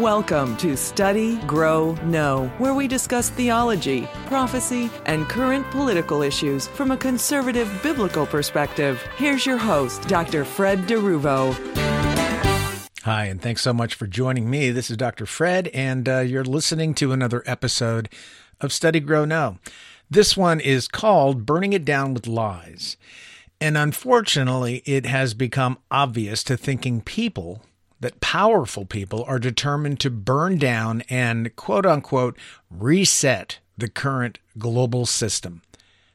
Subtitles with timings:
[0.00, 6.92] Welcome to Study, Grow, Know, where we discuss theology, prophecy, and current political issues from
[6.92, 9.02] a conservative biblical perspective.
[9.18, 10.46] Here's your host, Dr.
[10.46, 11.52] Fred DeRuvo.
[13.02, 14.70] Hi, and thanks so much for joining me.
[14.70, 15.26] This is Dr.
[15.26, 18.08] Fred, and uh, you're listening to another episode
[18.62, 19.58] of Study, Grow, Know.
[20.10, 22.96] This one is called Burning It Down with Lies.
[23.60, 27.60] And unfortunately, it has become obvious to thinking people
[28.02, 32.36] that powerful people are determined to burn down and quote unquote
[32.68, 35.62] reset the current global system.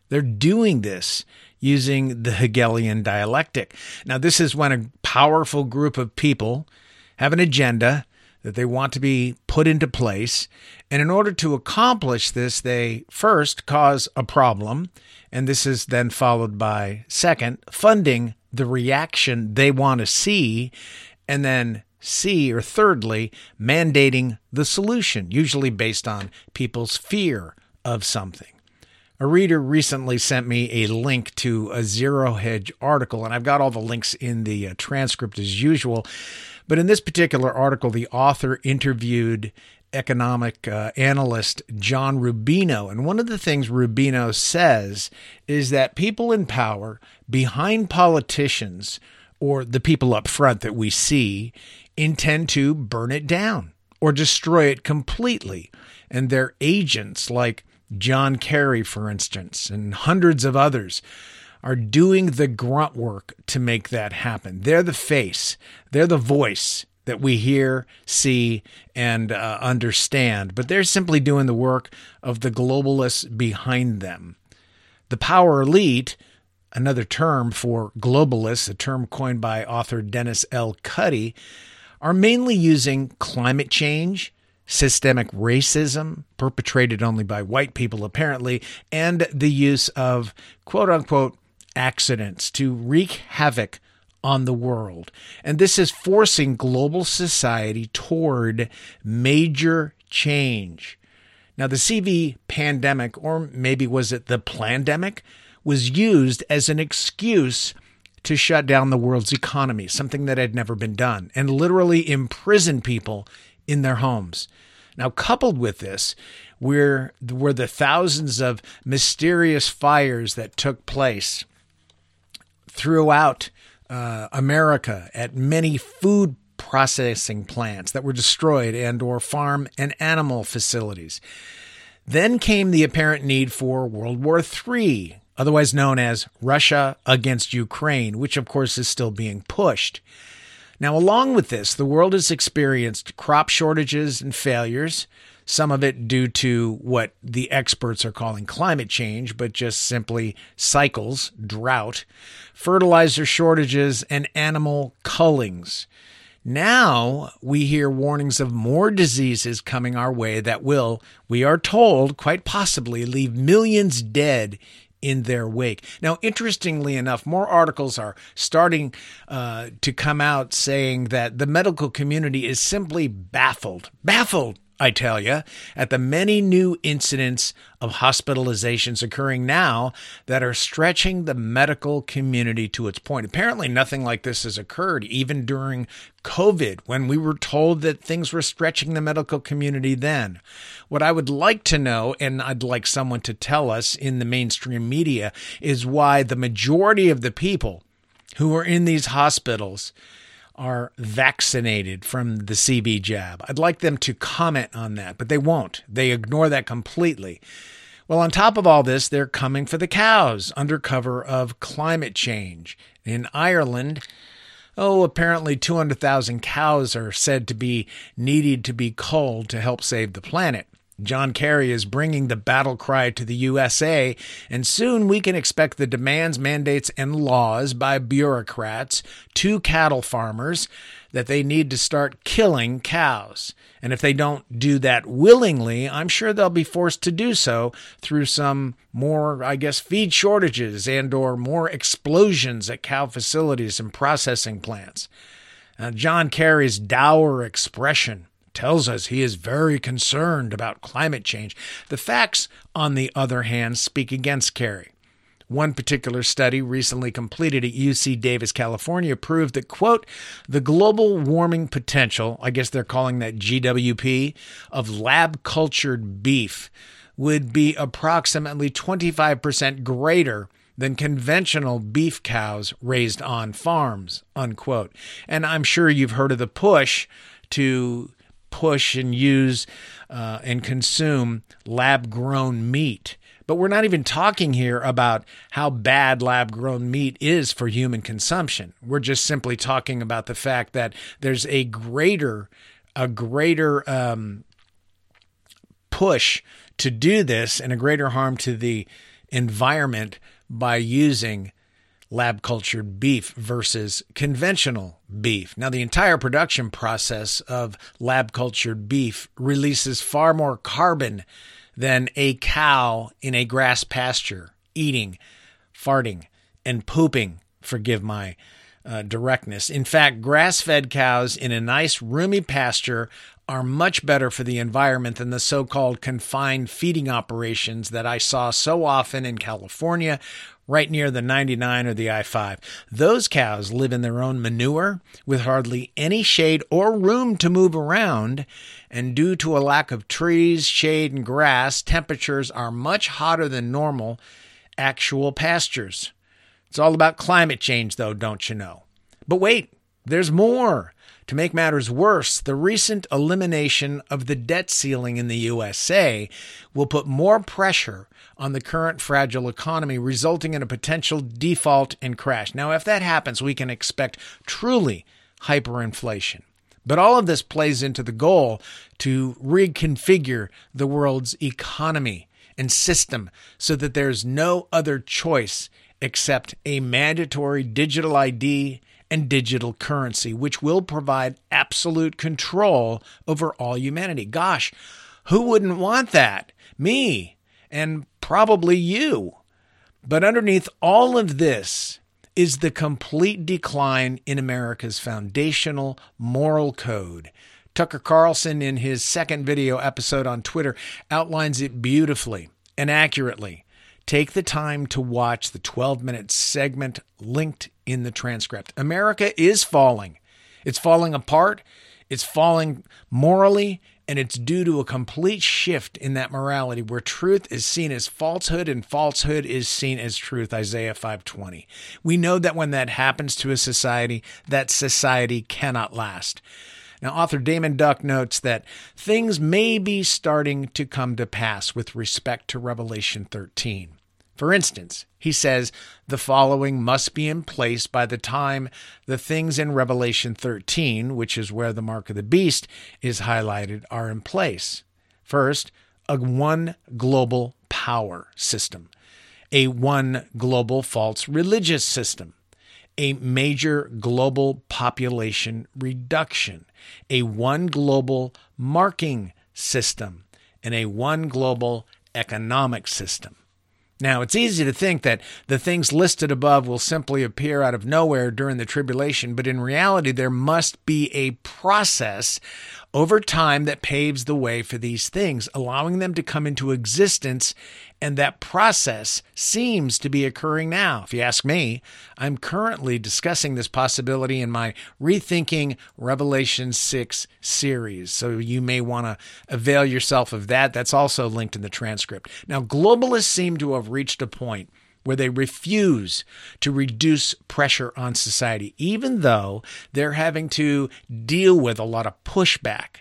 [0.10, 1.26] They're doing this
[1.60, 3.74] using the Hegelian dialectic.
[4.06, 6.68] Now, this is when a powerful group of people
[7.18, 8.06] have an agenda
[8.44, 10.48] that they want to be put into place.
[10.92, 14.92] And in order to accomplish this, they first cause a problem.
[15.32, 20.72] And this is then followed by, second, funding the reaction they want to see
[21.28, 28.54] and then C, or thirdly, mandating the solution, usually based on people's fear of something.
[29.20, 33.62] A reader recently sent me a link to a Zero Hedge article, and I've got
[33.62, 36.06] all the links in the uh, transcript as usual.
[36.68, 39.52] But in this particular article, the author interviewed
[39.94, 42.92] economic uh, analyst John Rubino.
[42.92, 45.10] And one of the things Rubino says
[45.48, 47.00] is that people in power
[47.30, 49.00] behind politicians
[49.40, 51.54] or the people up front that we see
[51.96, 55.72] intend to burn it down or destroy it completely.
[56.10, 57.66] And their agents, like
[57.98, 61.02] John Kerry, for instance, and hundreds of others,
[61.64, 64.62] are doing the grunt work to make that happen.
[64.62, 65.58] They're the face,
[65.92, 68.62] they're the voice that we hear, see,
[68.94, 71.90] and uh, understand, but they're simply doing the work
[72.22, 74.36] of the globalists behind them.
[75.10, 76.18] The power elite
[76.74, 80.76] another term for globalists, a term coined by author Dennis L.
[80.84, 81.34] Cuddy,
[82.02, 84.34] are mainly using climate change,
[84.66, 88.62] systemic racism, perpetrated only by white people apparently,
[88.92, 90.34] and the use of
[90.66, 91.38] quote unquote
[91.76, 93.80] accidents to wreak havoc
[94.24, 95.12] on the world.
[95.44, 98.70] And this is forcing global society toward
[99.04, 101.00] major change.
[101.58, 105.20] Now, the CV pandemic, or maybe was it the plandemic,
[105.68, 107.74] was used as an excuse
[108.24, 112.80] to shut down the world's economy, something that had never been done, and literally imprison
[112.80, 113.28] people
[113.68, 114.48] in their homes.
[114.96, 116.16] Now, coupled with this,
[116.62, 121.44] were, were the thousands of mysterious fires that took place
[122.70, 123.50] throughout
[123.90, 130.46] uh, America at many food processing plants that were destroyed and or farm and animal
[130.46, 131.20] facilities.
[132.08, 138.18] Then came the apparent need for World War III, otherwise known as Russia against Ukraine,
[138.18, 140.02] which of course is still being pushed.
[140.80, 145.08] Now, along with this, the world has experienced crop shortages and failures,
[145.46, 150.36] some of it due to what the experts are calling climate change, but just simply
[150.56, 152.06] cycles, drought,
[152.54, 155.88] fertilizer shortages, and animal cullings.
[156.44, 162.18] Now we hear warnings of more diseases coming our way that will, we are told,
[162.18, 164.60] quite possibly leave millions dead
[165.02, 165.84] in their wake.
[166.02, 168.94] Now, interestingly enough, more articles are starting
[169.28, 175.20] uh, to come out saying that the medical community is simply baffled, baffled I tell
[175.20, 175.42] you,
[175.76, 179.92] at the many new incidents of hospitalizations occurring now
[180.28, 183.26] that are stretching the medical community to its point.
[183.26, 185.88] Apparently, nothing like this has occurred even during
[186.24, 190.42] COVID when we were told that things were stretching the medical community then.
[190.90, 194.26] What I would like to know, and I'd like someone to tell us in the
[194.26, 197.82] mainstream media, is why the majority of the people
[198.36, 199.92] who are in these hospitals
[200.58, 203.44] are vaccinated from the CV jab.
[203.48, 205.84] I'd like them to comment on that, but they won't.
[205.88, 207.40] They ignore that completely.
[208.08, 212.16] Well, on top of all this, they're coming for the cows under cover of climate
[212.16, 212.78] change.
[213.04, 214.06] In Ireland,
[214.78, 220.14] oh, apparently 200,000 cows are said to be needed to be culled to help save
[220.14, 220.68] the planet.
[221.02, 224.16] John Kerry is bringing the battle cry to the USA,
[224.50, 229.04] and soon we can expect the demands, mandates, and laws by bureaucrats
[229.36, 230.68] to cattle farmers
[231.12, 233.54] that they need to start killing cows.
[233.80, 237.74] And if they don't do that willingly, I'm sure they'll be forced to do so
[238.02, 243.94] through some more, I guess, feed shortages and or more explosions at cow facilities and
[243.94, 245.10] processing plants.
[245.78, 248.26] Now, John Kerry's dour expression
[248.58, 251.56] tells us he is very concerned about climate change.
[251.90, 254.94] The facts, on the other hand, speak against Kerry.
[255.48, 260.08] One particular study recently completed at UC Davis, California, proved that, quote,
[260.50, 264.34] the global warming potential, I guess they're calling that GWP,
[264.72, 266.72] of lab cultured beef
[267.16, 274.96] would be approximately 25% greater than conventional beef cows raised on farms, unquote.
[275.28, 277.08] And I'm sure you've heard of the push
[277.52, 278.10] to
[278.50, 279.68] push and use
[280.10, 283.18] uh, and consume lab grown meat.
[283.46, 288.02] But we're not even talking here about how bad lab grown meat is for human
[288.02, 288.74] consumption.
[288.86, 292.50] We're just simply talking about the fact that there's a greater,
[292.96, 294.44] a greater um,
[295.90, 296.44] push
[296.78, 298.86] to do this and a greater harm to the
[299.30, 301.52] environment by using
[302.10, 305.58] lab cultured beef versus conventional beef.
[305.58, 311.24] Now, the entire production process of lab cultured beef releases far more carbon
[311.76, 315.18] than a cow in a grass pasture eating,
[315.74, 316.24] farting,
[316.66, 317.42] and pooping.
[317.62, 318.36] Forgive my
[318.86, 319.70] uh, directness.
[319.70, 323.10] In fact, grass fed cows in a nice, roomy pasture
[323.50, 328.18] are much better for the environment than the so called confined feeding operations that I
[328.18, 330.20] saw so often in California,
[330.68, 332.60] right near the 99 or the I 5.
[332.92, 337.76] Those cows live in their own manure with hardly any shade or room to move
[337.76, 338.46] around,
[338.92, 343.72] and due to a lack of trees, shade, and grass, temperatures are much hotter than
[343.72, 344.20] normal
[344.78, 346.12] actual pastures.
[346.70, 348.84] It's all about climate change, though, don't you know?
[349.28, 349.74] But wait,
[350.06, 350.94] there's more.
[351.28, 356.30] To make matters worse, the recent elimination of the debt ceiling in the USA
[356.74, 358.08] will put more pressure
[358.38, 362.56] on the current fragile economy, resulting in a potential default and crash.
[362.56, 365.06] Now, if that happens, we can expect truly
[365.42, 366.44] hyperinflation.
[366.86, 368.62] But all of this plays into the goal
[369.00, 375.70] to reconfigure the world's economy and system so that there's no other choice
[376.02, 378.80] except a mandatory digital ID
[379.10, 384.26] and digital currency, which will provide absolute control over all humanity.
[384.26, 384.74] Gosh,
[385.26, 386.52] who wouldn't want that?
[386.78, 387.38] Me,
[387.70, 389.36] and probably you.
[390.08, 392.00] But underneath all of this
[392.36, 397.32] is the complete decline in America's foundational moral code.
[397.74, 400.76] Tucker Carlson, in his second video episode on Twitter,
[401.12, 403.66] outlines it beautifully and accurately.
[404.06, 408.74] Take the time to watch the 12 minute segment linked in the transcript.
[408.78, 410.20] America is falling.
[410.64, 411.64] It's falling apart.
[412.10, 417.52] It's falling morally, and it's due to a complete shift in that morality where truth
[417.52, 421.68] is seen as falsehood and falsehood is seen as truth isaiah 5:20
[422.04, 426.42] we know that when that happens to a society that society cannot last
[427.02, 428.64] now author damon duck notes that
[428.96, 433.90] things may be starting to come to pass with respect to revelation 13
[434.38, 435.72] for instance, he says
[436.08, 438.70] the following must be in place by the time
[439.08, 442.68] the things in Revelation 13, which is where the mark of the beast
[443.02, 444.84] is highlighted, are in place.
[445.24, 445.72] First,
[446.08, 448.90] a one global power system,
[449.52, 452.34] a one global false religious system,
[452.98, 456.66] a major global population reduction,
[457.10, 460.26] a one global marking system,
[460.64, 463.36] and a one global economic system.
[464.00, 467.86] Now, it's easy to think that the things listed above will simply appear out of
[467.86, 472.40] nowhere during the tribulation, but in reality, there must be a process
[472.94, 477.56] over time that paves the way for these things, allowing them to come into existence.
[478.00, 481.04] And that process seems to be occurring now.
[481.04, 481.82] If you ask me,
[482.18, 488.12] I'm currently discussing this possibility in my Rethinking Revelation 6 series.
[488.12, 489.18] So you may want to
[489.50, 490.74] avail yourself of that.
[490.74, 492.30] That's also linked in the transcript.
[492.48, 494.70] Now, globalists seem to have reached a point
[495.04, 496.24] where they refuse
[496.60, 499.64] to reduce pressure on society, even though
[499.94, 500.90] they're having to
[501.26, 502.98] deal with a lot of pushback.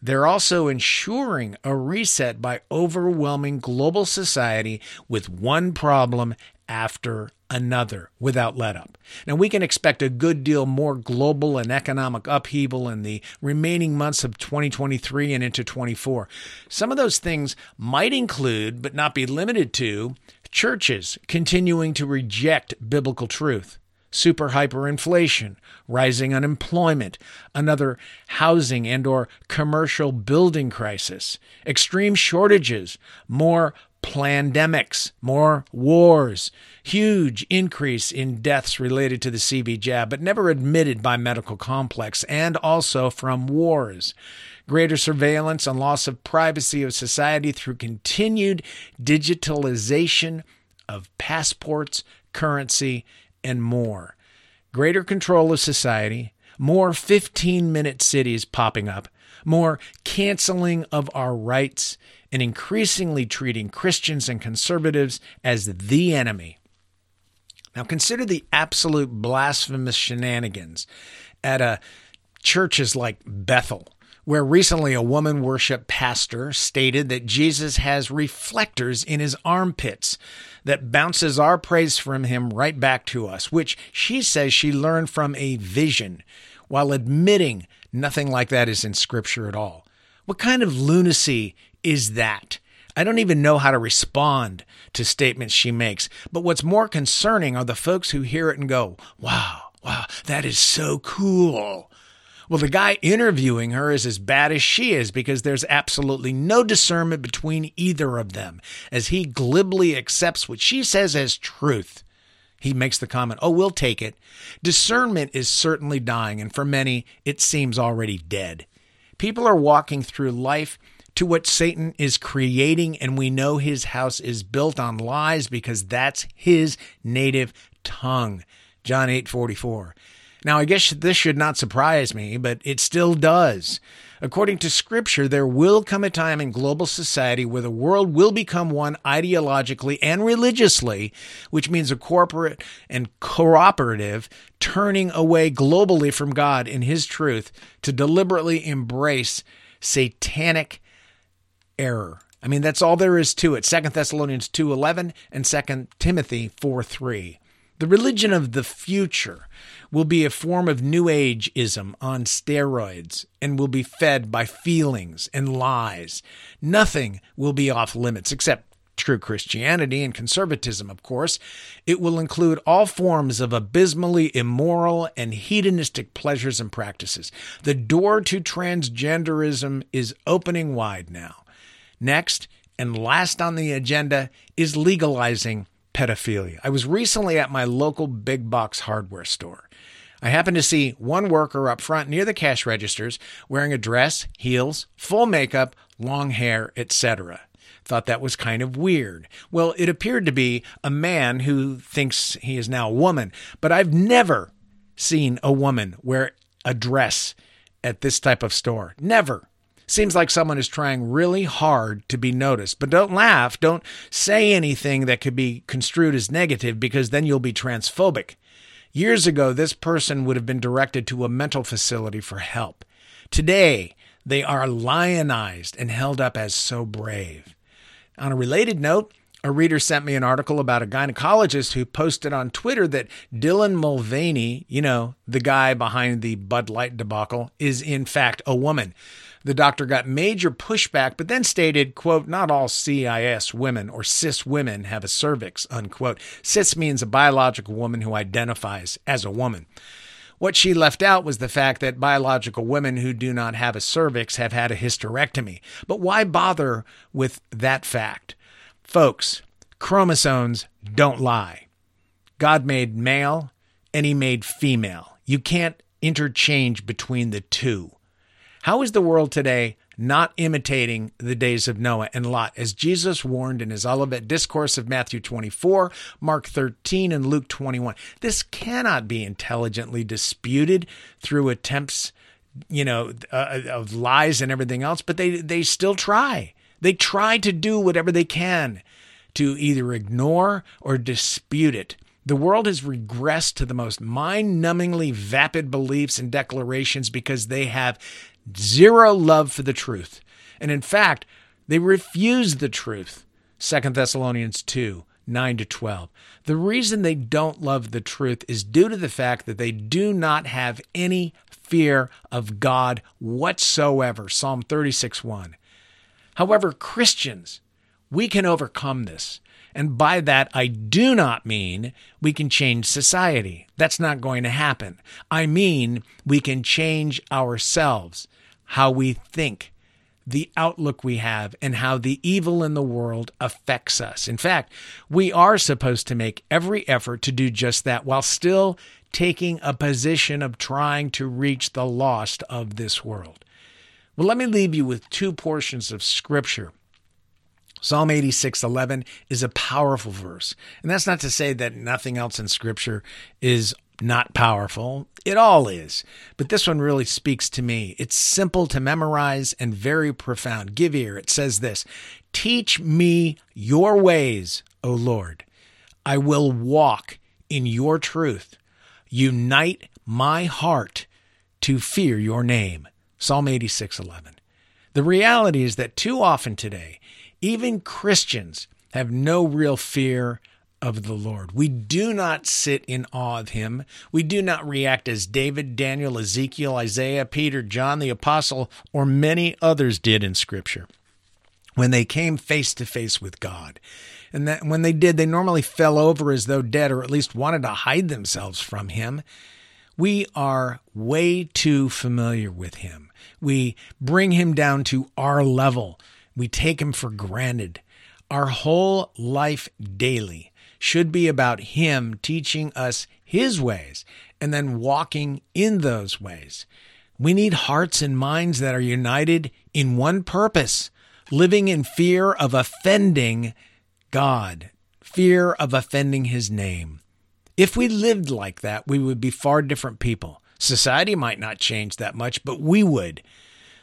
[0.00, 6.34] They're also ensuring a reset by overwhelming global society with one problem
[6.68, 8.98] after another without let up.
[9.26, 13.96] Now, we can expect a good deal more global and economic upheaval in the remaining
[13.96, 16.28] months of 2023 and into 24.
[16.68, 20.14] Some of those things might include, but not be limited to,
[20.50, 23.78] churches continuing to reject biblical truth,
[24.10, 27.18] super hyperinflation, rising unemployment,
[27.54, 27.98] another
[28.28, 36.50] housing and or commercial building crisis, extreme shortages, more pandemics, more wars,
[36.82, 42.24] huge increase in deaths related to the CV jab, but never admitted by medical complex,
[42.24, 44.14] and also from wars.
[44.68, 48.62] Greater surveillance and loss of privacy of society through continued
[49.02, 50.42] digitalization
[50.88, 53.04] of passports, currency,
[53.42, 54.16] and more.
[54.72, 59.08] Greater control of society, more 15 minute cities popping up,
[59.44, 61.96] more canceling of our rights,
[62.30, 66.58] and increasingly treating Christians and conservatives as the enemy.
[67.74, 70.86] Now consider the absolute blasphemous shenanigans
[71.44, 71.80] at a
[72.42, 73.86] churches like Bethel,
[74.28, 80.18] where recently a woman worship pastor stated that Jesus has reflectors in his armpits
[80.64, 85.08] that bounces our praise from him right back to us, which she says she learned
[85.08, 86.22] from a vision,
[86.68, 89.86] while admitting nothing like that is in scripture at all.
[90.26, 92.58] What kind of lunacy is that?
[92.94, 96.10] I don't even know how to respond to statements she makes.
[96.30, 100.44] But what's more concerning are the folks who hear it and go, wow, wow, that
[100.44, 101.87] is so cool.
[102.48, 106.64] Well, the guy interviewing her is as bad as she is because there's absolutely no
[106.64, 112.04] discernment between either of them as he glibly accepts what she says as truth.
[112.60, 114.16] He makes the comment, Oh, we'll take it.
[114.62, 118.66] Discernment is certainly dying, and for many, it seems already dead.
[119.18, 120.78] People are walking through life
[121.16, 125.84] to what Satan is creating, and we know his house is built on lies because
[125.86, 127.52] that's his native
[127.84, 128.44] tongue.
[128.84, 129.94] John 8 44.
[130.44, 133.80] Now, I guess this should not surprise me, but it still does.
[134.20, 138.32] According to Scripture, there will come a time in global society where the world will
[138.32, 141.12] become one ideologically and religiously,
[141.50, 144.28] which means a corporate and cooperative
[144.58, 147.52] turning away globally from God and His truth
[147.82, 149.44] to deliberately embrace
[149.80, 150.82] satanic
[151.78, 152.20] error.
[152.42, 153.64] I mean, that's all there is to it.
[153.64, 157.38] 2 Thessalonians 2.11 and 2 Timothy 4.3.
[157.78, 159.46] The religion of the future
[159.92, 165.30] will be a form of New Ageism on steroids and will be fed by feelings
[165.32, 166.20] and lies.
[166.60, 171.38] Nothing will be off limits except true Christianity and conservatism, of course.
[171.86, 177.30] It will include all forms of abysmally immoral and hedonistic pleasures and practices.
[177.62, 181.44] The door to transgenderism is opening wide now.
[182.00, 186.58] Next, and last on the agenda, is legalizing pedophilia.
[186.62, 189.68] I was recently at my local big box hardware store.
[190.20, 193.18] I happened to see one worker up front near the cash registers
[193.48, 197.42] wearing a dress, heels, full makeup, long hair, etc.
[197.84, 199.28] Thought that was kind of weird.
[199.50, 203.70] Well, it appeared to be a man who thinks he is now a woman, but
[203.72, 204.52] I've never
[204.96, 206.32] seen a woman wear
[206.64, 207.34] a dress
[207.82, 208.94] at this type of store.
[209.00, 209.48] Never.
[209.88, 212.78] Seems like someone is trying really hard to be noticed.
[212.78, 213.58] But don't laugh.
[213.58, 218.36] Don't say anything that could be construed as negative because then you'll be transphobic.
[218.92, 222.84] Years ago, this person would have been directed to a mental facility for help.
[223.30, 223.94] Today,
[224.26, 227.54] they are lionized and held up as so brave.
[228.18, 232.32] On a related note, a reader sent me an article about a gynecologist who posted
[232.32, 237.80] on Twitter that Dylan Mulvaney, you know, the guy behind the Bud Light debacle, is
[237.80, 238.94] in fact a woman.
[239.48, 244.44] The doctor got major pushback, but then stated, quote, not all CIS women or cis
[244.44, 246.20] women have a cervix, unquote.
[246.42, 249.64] Cis means a biological woman who identifies as a woman.
[250.36, 253.80] What she left out was the fact that biological women who do not have a
[253.80, 255.60] cervix have had a hysterectomy.
[255.86, 258.34] But why bother with that fact?
[258.82, 259.40] Folks,
[259.78, 261.68] chromosomes don't lie.
[262.36, 263.50] God made male
[263.94, 265.16] and he made female.
[265.24, 267.92] You can't interchange between the two.
[268.62, 273.24] How is the world today not imitating the days of Noah and Lot, as Jesus
[273.24, 277.94] warned in his Olivet Discourse of Matthew 24, Mark 13, and Luke 21?
[278.20, 280.86] This cannot be intelligently disputed
[281.20, 282.12] through attempts,
[282.68, 286.54] you know, uh, of lies and everything else, but they, they still try.
[286.80, 288.82] They try to do whatever they can
[289.34, 291.96] to either ignore or dispute it.
[292.24, 297.66] The world has regressed to the most mind numbingly vapid beliefs and declarations because they
[297.66, 297.98] have
[298.56, 300.20] zero love for the truth.
[300.60, 301.24] And in fact,
[301.66, 303.24] they refuse the truth.
[303.58, 306.08] 2 Thessalonians 2 9 to 12.
[306.44, 310.14] The reason they don't love the truth is due to the fact that they do
[310.14, 314.30] not have any fear of God whatsoever.
[314.30, 315.56] Psalm 36 1.
[316.36, 317.60] However, Christians,
[318.10, 319.40] we can overcome this.
[319.74, 323.66] And by that, I do not mean we can change society.
[323.76, 324.98] That's not going to happen.
[325.30, 328.26] I mean we can change ourselves,
[328.68, 329.72] how we think,
[330.26, 334.28] the outlook we have, and how the evil in the world affects us.
[334.28, 334.72] In fact,
[335.08, 338.78] we are supposed to make every effort to do just that while still
[339.10, 343.44] taking a position of trying to reach the lost of this world.
[344.16, 346.72] Well, let me leave you with two portions of scripture
[347.80, 350.54] Psalm 86:11 is a powerful verse.
[350.82, 353.02] And that's not to say that nothing else in scripture
[353.40, 355.08] is not powerful.
[355.24, 356.04] It all is.
[356.36, 357.94] But this one really speaks to me.
[357.98, 360.74] It's simple to memorize and very profound.
[360.74, 361.18] Give ear.
[361.18, 361.84] It says this
[362.32, 365.44] Teach me your ways, O Lord.
[366.06, 367.18] I will walk
[367.50, 368.56] in your truth.
[369.08, 371.06] Unite my heart
[371.62, 372.88] to fear your name.
[373.18, 374.36] Psalm 86:11.
[374.94, 377.00] The reality is that too often today,
[377.40, 380.40] even Christians have no real fear
[380.80, 381.52] of the Lord.
[381.52, 383.84] We do not sit in awe of him.
[384.12, 389.56] We do not react as David, Daniel, Ezekiel, Isaiah, Peter, John the Apostle, or many
[389.60, 390.86] others did in Scripture
[391.74, 393.78] when they came face to face with God.
[394.32, 397.34] And that when they did, they normally fell over as though dead or at least
[397.34, 399.22] wanted to hide themselves from him.
[399.96, 403.10] We are way too familiar with him.
[403.40, 405.98] We bring him down to our level.
[406.36, 407.80] We take him for granted.
[408.30, 414.04] Our whole life daily should be about Him teaching us His ways
[414.40, 416.66] and then walking in those ways.
[417.18, 420.90] We need hearts and minds that are united in one purpose,
[421.30, 423.54] living in fear of offending
[424.10, 424.70] God,
[425.02, 427.00] fear of offending His name.
[427.56, 430.40] If we lived like that, we would be far different people.
[430.60, 433.22] Society might not change that much, but we would.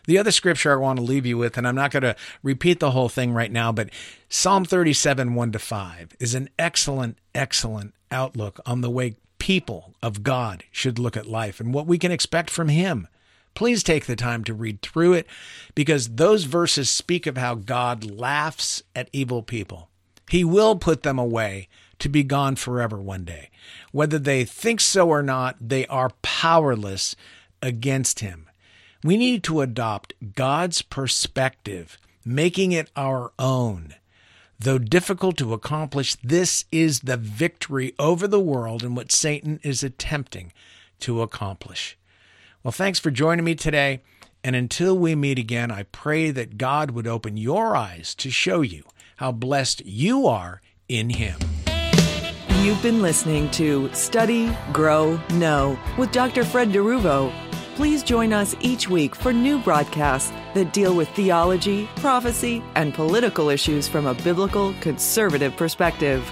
[0.07, 2.79] The other scripture I want to leave you with, and I'm not going to repeat
[2.79, 3.89] the whole thing right now, but
[4.29, 10.23] Psalm 37, 1 to 5 is an excellent, excellent outlook on the way people of
[10.23, 13.07] God should look at life and what we can expect from Him.
[13.53, 15.27] Please take the time to read through it
[15.75, 19.89] because those verses speak of how God laughs at evil people.
[20.29, 21.69] He will put them away
[21.99, 23.49] to be gone forever one day.
[23.91, 27.15] Whether they think so or not, they are powerless
[27.61, 28.49] against Him.
[29.05, 33.93] We need to adopt God's perspective, making it our own.
[34.59, 39.83] Though difficult to accomplish, this is the victory over the world and what Satan is
[39.83, 40.51] attempting
[41.01, 41.99] to accomplish.
[42.63, 44.01] Well, thanks for joining me today.
[44.43, 48.61] And until we meet again, I pray that God would open your eyes to show
[48.61, 48.85] you
[49.17, 51.37] how blessed you are in Him.
[52.63, 56.43] You've been listening to Study, Grow, Know with Dr.
[56.43, 57.44] Fred DeRuvo.
[57.75, 63.49] Please join us each week for new broadcasts that deal with theology, prophecy, and political
[63.49, 66.23] issues from a biblical conservative perspective.